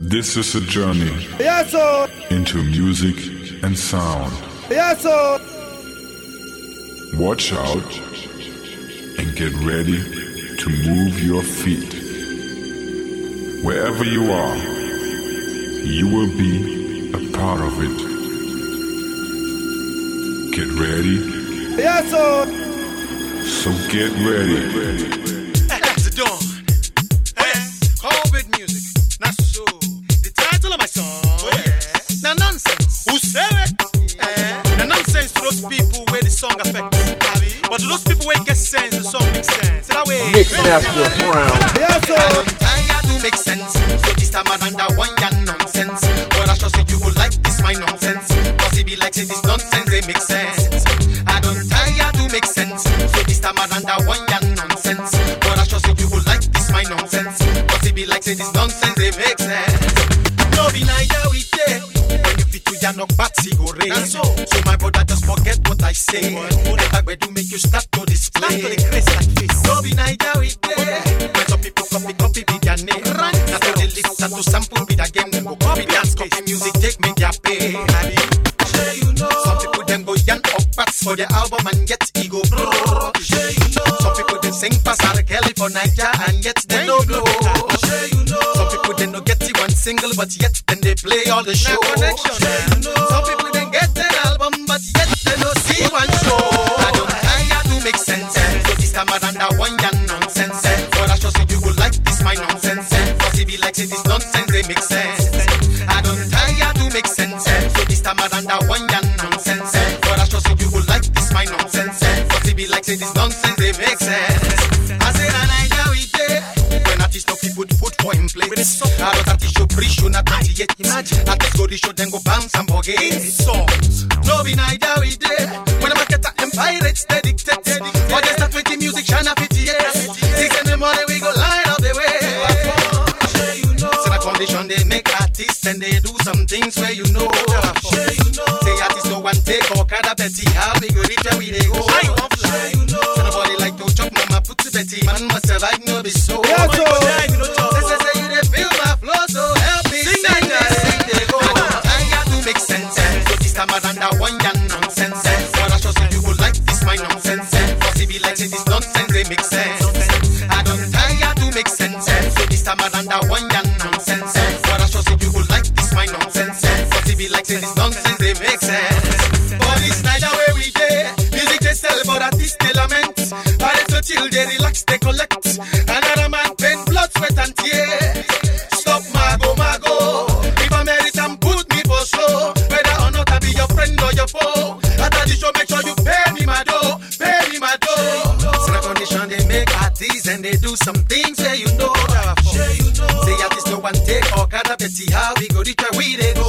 [0.00, 2.06] This is a journey Yes, sir.
[2.30, 3.16] into music
[3.64, 4.32] and sound.
[4.70, 5.38] Yes, sir.
[7.18, 7.82] Watch out
[9.18, 9.98] and get ready
[10.56, 11.92] to move your feet.
[13.64, 14.56] Wherever you are,
[15.84, 17.98] you will be a part of it.
[20.54, 21.16] Get ready,
[21.76, 22.46] Yes, sir.
[23.44, 25.08] so get ready.
[25.66, 26.47] That's the dawn.
[36.38, 37.68] People where the song affects.
[37.68, 39.86] But those people where get sense, the song makes sense.
[39.86, 40.32] So That way.
[40.32, 41.50] Mix Master Brown.
[41.76, 42.28] Yes, I sir.
[42.34, 43.72] don't tire to make sense.
[43.74, 46.00] So this time around I want ya nonsense.
[46.30, 48.28] But I trust that you will like this my nonsense.
[48.58, 50.86] Cause it be like say this nonsense they make sense.
[51.26, 52.84] I don't tire to make sense.
[52.86, 55.12] So this time around I want ya nonsense.
[55.42, 57.38] But I trust that you will like this my nonsense.
[57.68, 59.82] Cause it be like say this nonsense they make sense.
[60.56, 61.82] No be naija we dey.
[62.22, 63.92] When you fit to ya knock back go rain.
[64.06, 64.27] So.
[66.08, 66.88] Forget what I say.
[66.88, 68.60] That do make you to display.
[68.60, 69.54] To the grace like this.
[69.64, 71.28] No be naija we dey.
[71.32, 73.04] When some people copy copy be their name.
[73.04, 75.30] Now to the list and to sample be the game.
[75.30, 77.72] Them go copy dance, copy music, take me their pay.
[77.72, 79.30] Sure you know.
[79.44, 82.68] Some people them go yan up parts for their album and yet ego bro.
[83.20, 83.86] Sure you know.
[84.00, 84.98] Some people they sing pass.
[85.28, 87.24] Kelly for Niger and yet they no blow.
[87.84, 88.40] Sure you know.
[88.56, 91.76] Some people they no get one single but yet then they play all the show.
[92.00, 93.17] Sure you know.
[99.22, 99.28] Eh?
[99.30, 100.62] So this time around I want ya nonsense.
[100.90, 102.92] But I sure say you will like this my nonsense.
[102.92, 103.16] Eh?
[103.18, 105.34] Cause it be like say this nonsense they make sense.
[105.34, 105.86] Eh?
[105.88, 107.44] I don't tire to make sense.
[107.44, 109.72] So this time around I want ya nonsense.
[110.02, 111.98] But I sure say you will like this my nonsense.
[112.00, 114.92] Cause it be like say this nonsense they make sense.
[115.02, 116.38] I say na Naija we dey.
[116.86, 118.52] When artist no fit put for him plate.
[118.54, 120.78] I don't artist show pre-show na 28.
[120.78, 122.98] Imagine artist go the show then go bounce and forget.
[123.22, 124.06] Songs.
[124.26, 125.46] No be Naija we dey.
[125.82, 127.64] When the marketer and pirates they dictate.
[128.08, 129.80] But they start making music shine a 58.
[130.38, 132.18] Six in the morning we go line up the way.
[133.78, 137.28] So the foundation they make artists and they do some things where you know.
[138.62, 140.48] Say artists no one take or kada Betty.
[140.54, 141.82] How we go reach where we they go.
[142.38, 145.04] So nobody like to chop mama put to Betty.
[145.06, 146.40] Man must survive no be so.
[146.44, 146.97] Yes, sir.
[194.78, 196.47] Betty how we go reach we go.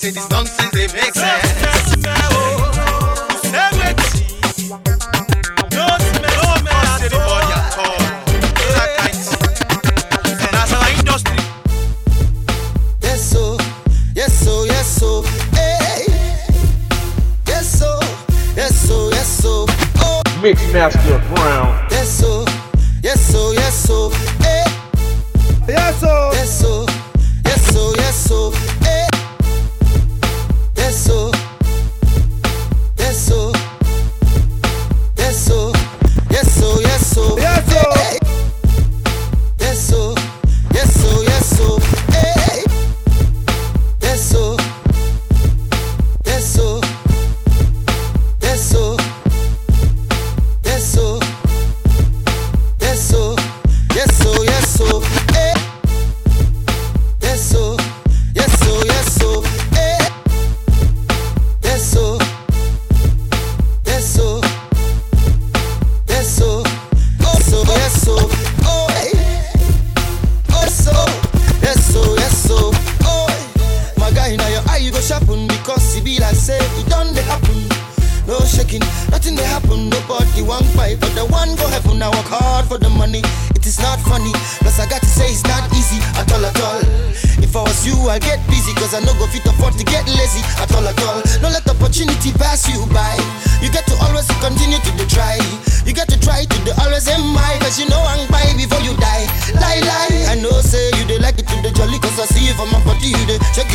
[0.00, 1.60] Say this nonsense they make sense.
[13.02, 13.58] Yes, so,
[14.14, 15.22] yes, so, yes, so,
[15.52, 16.04] hey.
[17.46, 18.00] Yes, so,
[18.56, 19.66] yes, so, yes, so,
[19.98, 20.22] oh.
[20.42, 21.86] Mix Master Brown.
[21.90, 22.44] Yes, so,
[23.02, 24.08] yes, so, yes, so,
[24.40, 24.64] hey.
[25.68, 26.00] Yes, sir.
[26.00, 26.29] Yes, so,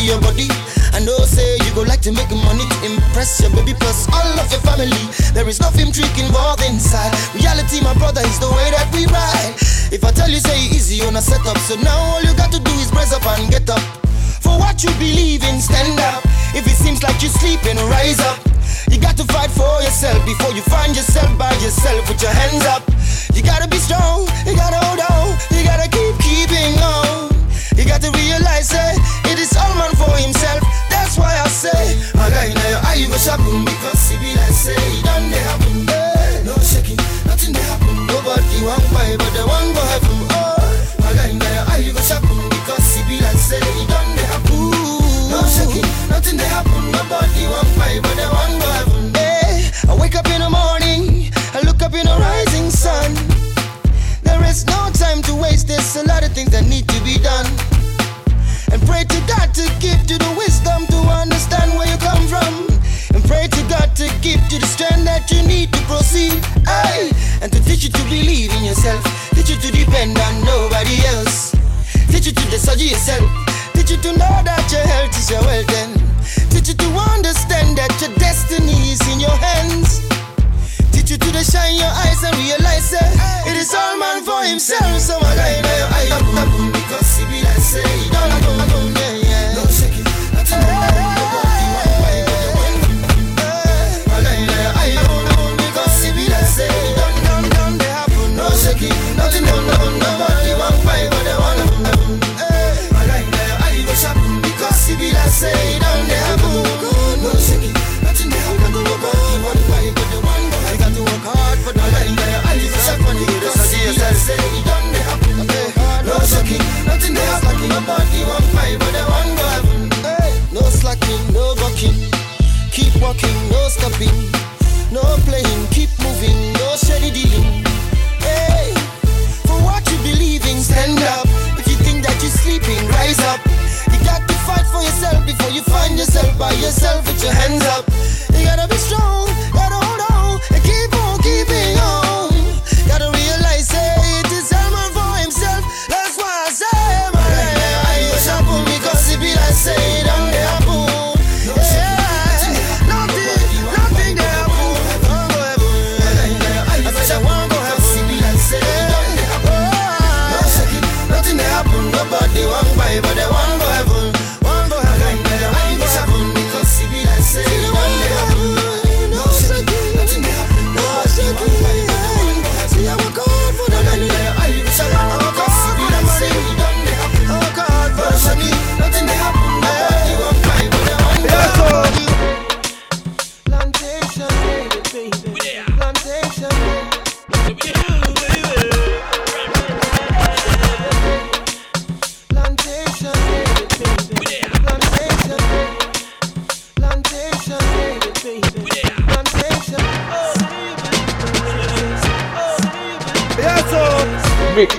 [0.06, 0.46] your body.
[0.94, 4.38] I know say you go like to make money to impress your baby plus all
[4.38, 4.94] of your family.
[5.34, 7.10] There is nothing trick involved inside.
[7.34, 9.58] Reality, my brother, is the way that we ride.
[9.90, 12.62] If I tell you say easy on a setup, so now all you got to
[12.62, 13.82] do is brace up and get up.
[14.46, 16.22] For what you believe in, stand up.
[16.54, 18.38] If it seems like you're sleeping, rise up.
[18.94, 22.64] You got to fight for yourself before you find yourself by yourself with your hands
[22.70, 22.86] up.
[23.34, 27.25] You gotta be strong, you gotta hold on, you gotta keep keeping on.
[27.78, 28.96] You got to realize, eh,
[29.32, 30.64] it is all man for himself.
[30.90, 34.54] That's why I say, my guy, now your eye go shaboom because it be like
[34.54, 35.90] say, it done they happen.
[35.90, 38.08] Eh, no shaking, nothing they happen.
[38.08, 40.35] Nobody want buy, but they one go have heaven.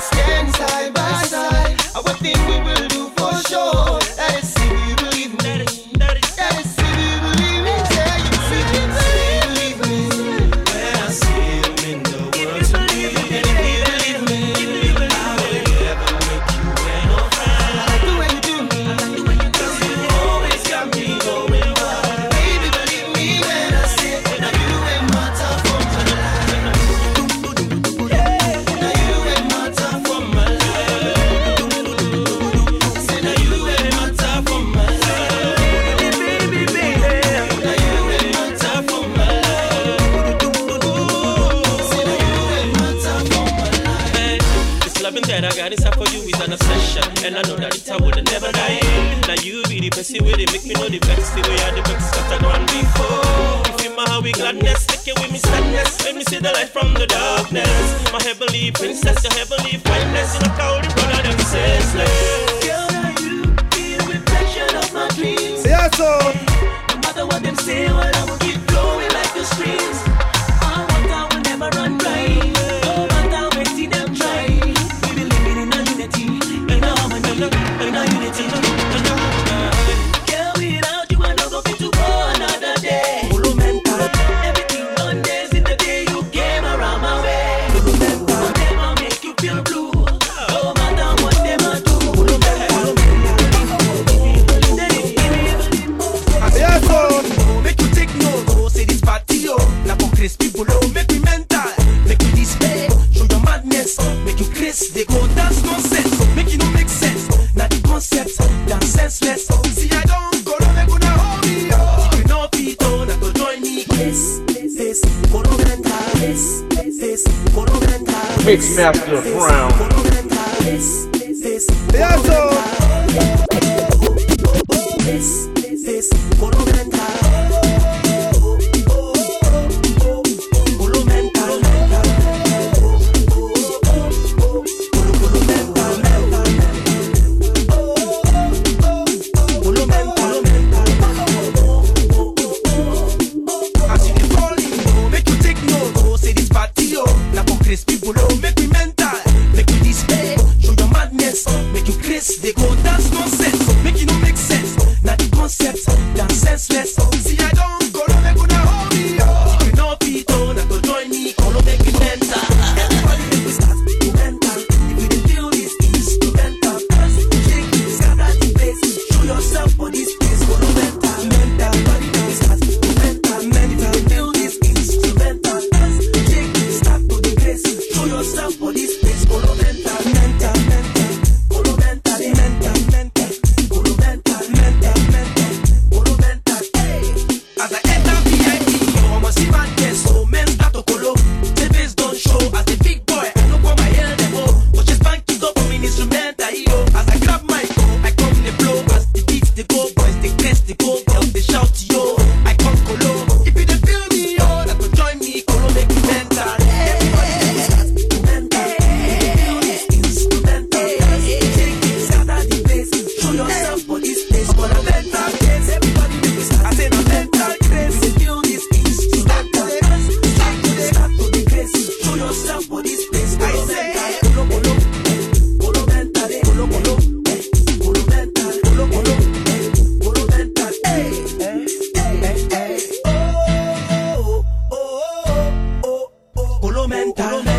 [0.00, 1.76] stand side by side.
[1.94, 3.98] I would think we will do for sure.
[4.16, 4.59] That is
[45.10, 47.02] loving that I got inside for you is an obsession.
[47.26, 48.78] And I know that it would never die.
[49.26, 51.34] Now you be the best way to make me know the best.
[51.34, 53.74] The way I the best that I before.
[53.74, 56.04] If you my we gladness, take with me sadness.
[56.04, 58.12] Let me see the light from the darkness.
[58.14, 60.30] My heavenly princess, your heavenly whiteness.
[60.34, 61.86] You know how the brother them says,
[62.62, 62.86] Girl,
[63.18, 65.66] you the reflection of my dreams?
[65.66, 70.09] No matter what them say, I will keep going like the streams.
[118.80, 119.26] Master of
[237.16, 237.49] mental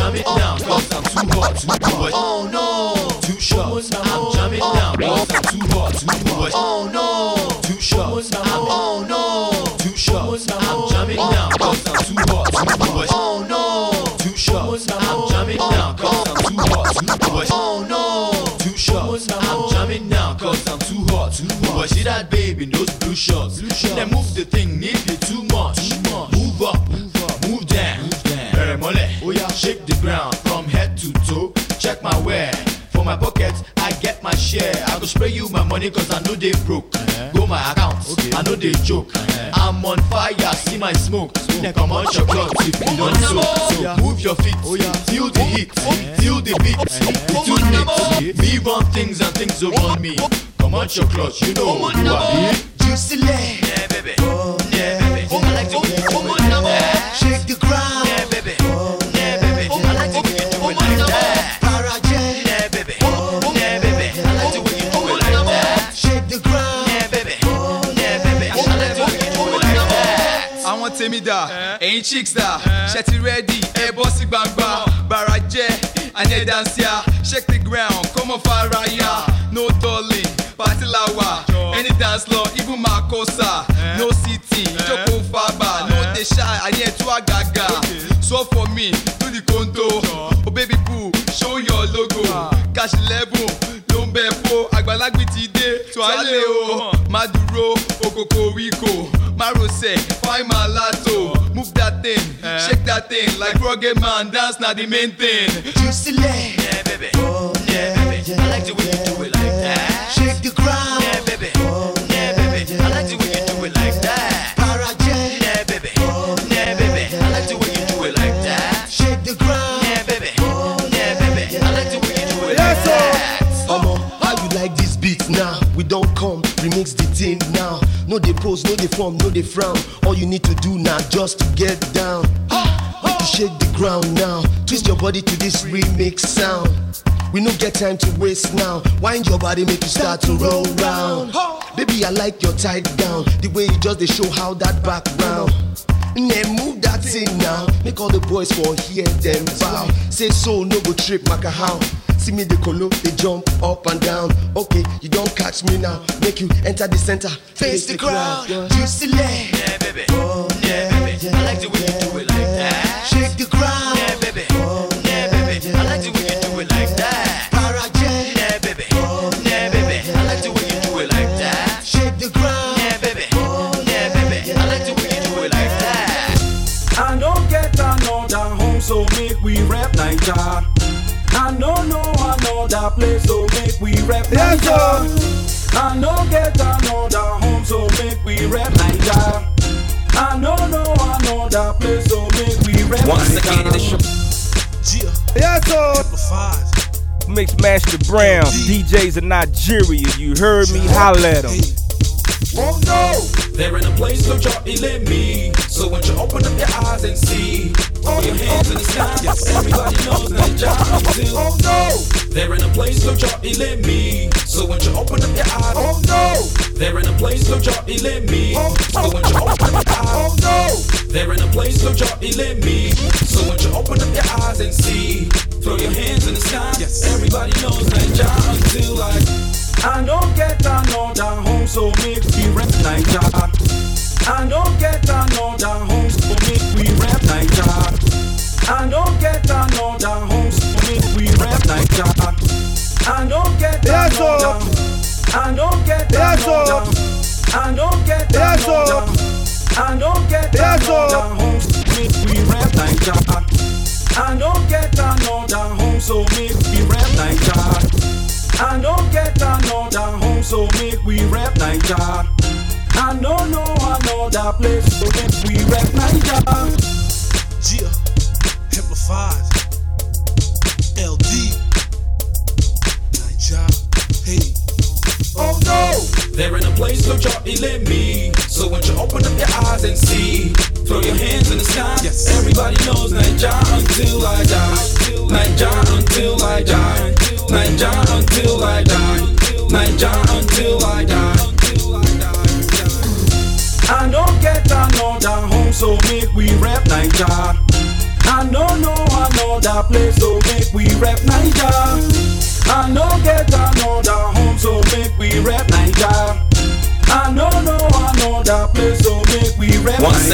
[0.00, 2.12] I'm jamming down cause I'm too hot to do it.
[2.14, 3.20] Oh no.
[3.20, 6.52] too shots, I'm jamming down cause I'm too hot to do it.
[6.54, 7.60] Oh no.
[7.62, 9.76] Two shots, I'm Oh no.
[9.78, 13.10] two shots, I'm jamming down cause I'm too hot to do it.
[13.12, 14.16] Oh no.
[14.16, 17.48] too shots, I'm jamming down cause I'm too hot to do it.
[17.52, 18.56] Oh no.
[18.58, 21.90] Two shots, I'm jamming down cause I'm too hot to do it.
[21.90, 23.60] See that babe in those blue shorts.
[23.60, 24.69] Then move the thing,
[29.60, 31.52] shake the ground from head to toe.
[31.78, 32.50] Check my wear.
[32.92, 34.72] For my pocket, I get my share.
[34.86, 36.94] I go spray you my money cause I know they broke.
[36.94, 37.30] Uh-huh.
[37.34, 37.96] Go my account,
[38.34, 39.14] I know they joke.
[39.14, 39.60] Uh-huh.
[39.62, 41.34] I'm on fire, see my smoke.
[41.60, 43.42] Then come on your clothes if you don't so.
[43.42, 44.76] so move your feet, oh,
[45.08, 46.20] feel the heat, oh, oh.
[46.20, 46.80] feel the beat.
[47.44, 47.60] Too
[48.24, 48.38] neat.
[48.38, 50.16] Me run things and things around me.
[50.58, 52.84] Come on your clothes, you know who I be.
[52.84, 53.16] Juicy
[72.00, 72.58] ẹ̀yin chicks dà
[72.92, 75.68] ṣe ti rẹ́dì ẹ bọ́ sí gbangba bàrà jẹ́
[76.14, 76.92] àní ẹ̀dánsíà
[77.28, 81.44] shake the ground kọ́mọ fara ya no darling party la wà.
[81.76, 83.64] Any dance law even makosa.
[83.98, 85.88] No sitting ìjókòó fàbà.
[85.88, 87.66] No dey shy àní ẹ̀tú àgàgà.
[88.22, 89.88] So for me do the konto
[90.46, 92.22] oh baby boo show your logo.
[92.74, 93.48] Cash eleven
[93.92, 96.92] ló ń bẹ fo àgbàlagbì ti dé tuale o.
[97.10, 97.74] Má dúró
[98.10, 99.08] okoko wíkò
[100.22, 102.58] find my látò move that thing eh?
[102.66, 105.48] shake that thing like rugged man dance na the main thing.
[105.76, 106.58] Juicy leg.
[106.58, 107.10] Yeah, baby.
[107.16, 108.34] Oh Yeah, baby.
[108.34, 110.12] I like the way you do it like that.
[110.14, 111.09] Shake the ground.
[128.10, 129.76] No they pose, no they form, no they frown.
[130.04, 132.22] All you need to do now just to get down.
[133.04, 134.42] Make you shake the ground now.
[134.66, 136.68] Twist your body to this remix sound.
[137.32, 138.82] We no get time to waste now.
[139.00, 141.32] Wind your body, make you start to roll round.
[141.76, 143.26] Baby, I like your tight down.
[143.42, 145.52] The way you just they show how that background.
[146.16, 147.68] Then move that thing now.
[147.84, 149.88] Make all the boys for here them bow.
[150.10, 151.78] Say so, no go trip, maka how.
[152.20, 154.30] See me the colo, they jump up and down.
[154.54, 156.04] Okay, you don't catch me now.
[156.20, 158.46] Make you enter the center, face the crowd.
[158.46, 159.56] Juicy leg.
[159.56, 160.04] Yeah, baby.
[160.10, 161.28] Oh, Yeah, baby.
[161.32, 163.08] I like the way you do it like that.
[163.08, 163.96] Shake the ground.
[163.98, 164.44] Yeah, baby.
[164.52, 165.72] Yeah, oh, baby.
[165.72, 167.48] I like the way you do it like that.
[167.56, 168.36] Para J.
[168.36, 168.84] Yeah, baby.
[169.48, 169.96] Yeah, baby.
[170.12, 171.80] I like the way you do it like that.
[171.82, 172.76] Shake the ground.
[172.84, 173.24] Yeah, baby.
[173.32, 174.52] Yeah, baby.
[174.52, 176.36] I like the way you do it like that.
[177.00, 180.36] I don't get another home, so make we rap Naija.
[180.36, 180.69] I
[184.10, 185.74] rap Yes, Naija.
[185.74, 189.46] I no get another home, so make we rap Naija.
[190.14, 193.60] I know, no I know another place, so make we rap Once Naija.
[193.60, 193.90] again, it's
[195.02, 196.02] your Yes, sir.
[196.28, 197.28] five.
[197.28, 200.04] Mix Master Brown, DJs in Nigeria.
[200.18, 201.60] You heard me, holla at 'em.
[202.56, 203.49] Oh no!
[203.60, 205.52] They're in a place, don't y'all let me.
[205.68, 207.68] So won't you open up your eyes and see?
[208.00, 209.14] Throw your hands in the sky.
[209.22, 211.36] Yes, everybody knows that Nigeria until.
[211.36, 212.32] Oh no!
[212.32, 214.30] They're in a place, don't y'all let me.
[214.48, 215.76] So won't you open up your eyes?
[215.76, 216.40] Oh no!
[216.72, 218.56] They're in a place, don't y'all let me.
[218.56, 220.16] Oh, so won't you open up your eyes?
[220.16, 221.12] Oh no!
[221.12, 222.96] They're in a place, don't y'all let me.
[223.28, 225.28] So won't you open up your eyes and see?
[225.60, 226.72] Throw your hands in the sky.
[226.80, 229.49] Yes, everybody knows Nigeria until like.
[229.82, 233.22] I don't get another home, so make we rap Naija.
[234.28, 238.68] I don't get another home, so make we rap Naija.
[238.68, 242.06] I don't get another home, so make we rap Naija.
[243.08, 244.58] I don't get Yes, another.
[245.34, 246.90] I don't get Yes, another.
[247.58, 249.02] I don't get Yes, another.
[249.80, 253.16] I don't get Yes, another home, so make we rap Naija.
[254.18, 257.99] I don't get another home, so make we rap Naija.
[258.62, 262.28] I don't get on another home, so make we rap Naija.
[262.92, 266.44] I don't know another place, so make we rap Naija.
[267.64, 267.88] Gia,
[268.76, 269.40] amplified.
[271.00, 271.56] LD,
[273.16, 273.64] Naija,
[274.28, 274.52] hey.
[275.36, 276.36] Oh no!
[276.36, 278.30] They're in a place, don't y'all let me.
[278.46, 280.52] So won't you open up your eyes and see?
[280.84, 281.96] Throw your hands in the sky.
[282.02, 282.28] Yes.
[282.38, 284.90] Everybody knows Naija until I die.
[285.32, 287.19] Naija until I die.
[287.50, 288.59] Naija until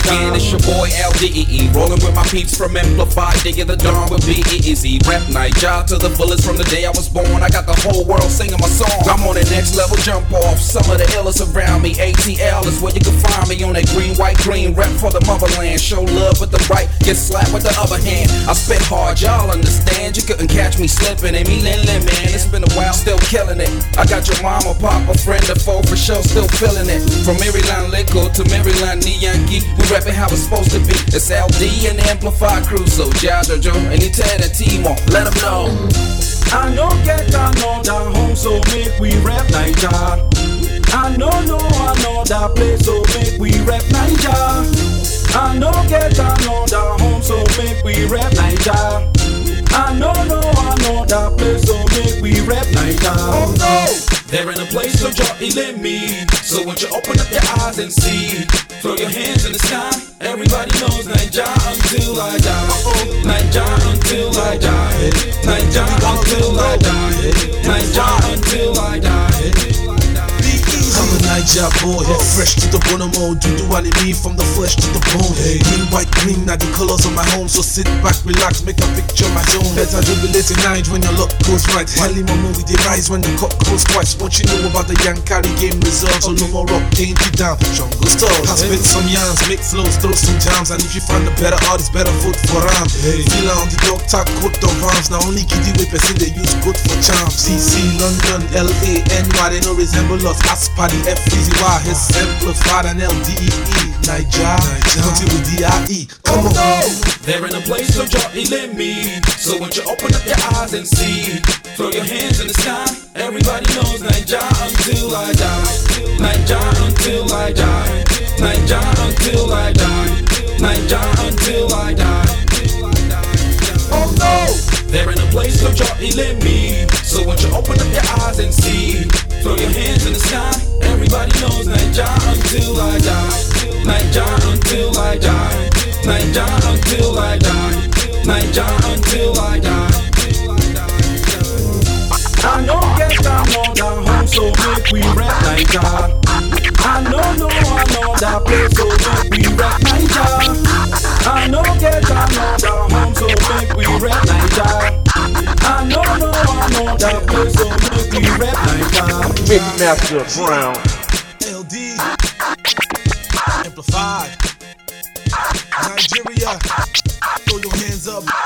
[0.07, 1.75] again, it's your boy LDEE.
[1.75, 4.99] Rolling with my peeps from Amplify, digging the dawn with be easy.
[5.07, 7.42] Rap night, job to the fullest from the day I was born.
[7.42, 9.03] I got the whole world singing my song.
[9.07, 10.59] I'm on the next level, jump off.
[10.59, 11.95] Some of the illest around me.
[11.95, 14.75] ATL is where you can find me on that green, white, green.
[14.75, 15.81] Rap for the motherland.
[15.81, 18.31] Show love with the right, get slapped with the other hand.
[18.49, 20.16] I spit hard, y'all understand.
[20.16, 21.35] You couldn't catch me slipping.
[21.35, 22.31] And me, Lin man.
[22.31, 23.71] It's been a while, still killing it.
[23.99, 27.03] I got your mama, papa, friend, or foe for sure, still feeling it.
[27.25, 30.93] From Maryland Liquor to Maryland Yankee, we rapping how it's supposed to be.
[31.17, 35.89] It's LD and Amplify crew, so Ja Jojo and team on, let them know.
[36.53, 40.21] I don't get another home, so make we rap Naija.
[40.93, 44.96] I don't know another place, so make we rap Naija.
[45.37, 49.05] I don't get another home, so make we rap Naija.
[49.70, 50.40] I don't know
[50.72, 53.12] another place, so make we rap Naija.
[53.37, 54.07] Oh no!
[54.31, 56.25] They're in a place, so y'all let me.
[56.40, 58.46] So won't you open up your eyes and see?
[58.81, 59.92] Throw your hands in the sky.
[60.22, 62.87] Everybody knows Naija until I die.
[63.29, 65.11] Naija until I die.
[65.44, 65.85] Naija
[66.16, 67.33] until I die.
[67.68, 69.76] Naija until I die.
[71.37, 72.01] Naija boy,
[72.33, 73.68] fresh to the bone, I'm all do do
[74.01, 75.37] me from the flesh to the bone.
[75.37, 77.44] Hey, Green, white, green, now the colors of my home.
[77.44, 79.68] So sit back, relax, make a picture my own.
[79.77, 81.85] Better jubilate in night when your luck goes right.
[81.85, 84.16] Highly mama with the rise when the cock goes twice.
[84.16, 86.25] What you know about the Yankari Game Reserve?
[86.25, 87.61] So no more rock, ain't you down?
[87.77, 88.49] Jungle stars.
[88.49, 90.72] I spit some yarns, make flows, throw some jams.
[90.72, 92.88] And if you find a better artist, better foot for ram.
[92.88, 95.12] Feel on the dog tag, coat of arms.
[95.12, 97.44] Now only kiddie with person they use good for charms.
[97.44, 100.40] CC, London, LA, NY, they no resemble us.
[100.49, 103.87] Aspa, the F, Easy Y, his amplified and LDEE.
[104.07, 104.55] Naija,
[104.95, 106.07] County with DIE.
[106.23, 107.17] Come on.
[107.23, 109.21] They're in a place, so y'all let me.
[109.39, 111.41] So won't you open up your eyes and see?
[111.75, 112.87] Throw your hands in the sky.
[113.17, 115.87] Everybody knows Naija until I die.
[116.23, 118.05] Naija until I die.
[118.39, 120.23] Naija until I die.
[120.61, 122.26] Naija until I die.
[125.77, 126.87] So y'all let me.
[127.05, 129.05] So won't you open up your eyes and see?
[129.43, 130.49] Throw your hands in the sky.
[130.81, 133.45] Everybody knows Naija until I die.
[133.85, 135.69] Naija until I die.
[136.01, 137.77] Naija until I die.
[138.25, 139.93] Naija until I die.
[142.49, 145.85] I don't get another home, so make we rap Naija.
[146.81, 150.25] I don't know another place, so make we rap Naija.
[151.27, 155.06] I don't get another home, so make we rap Naija.
[155.68, 159.07] I don't know another place, so make we rap Naija.
[159.48, 160.76] Mix Master Brown.
[161.42, 161.74] LD,
[163.66, 164.31] amplified.
[165.83, 166.52] Nigeria,
[167.44, 168.46] throw your hands up.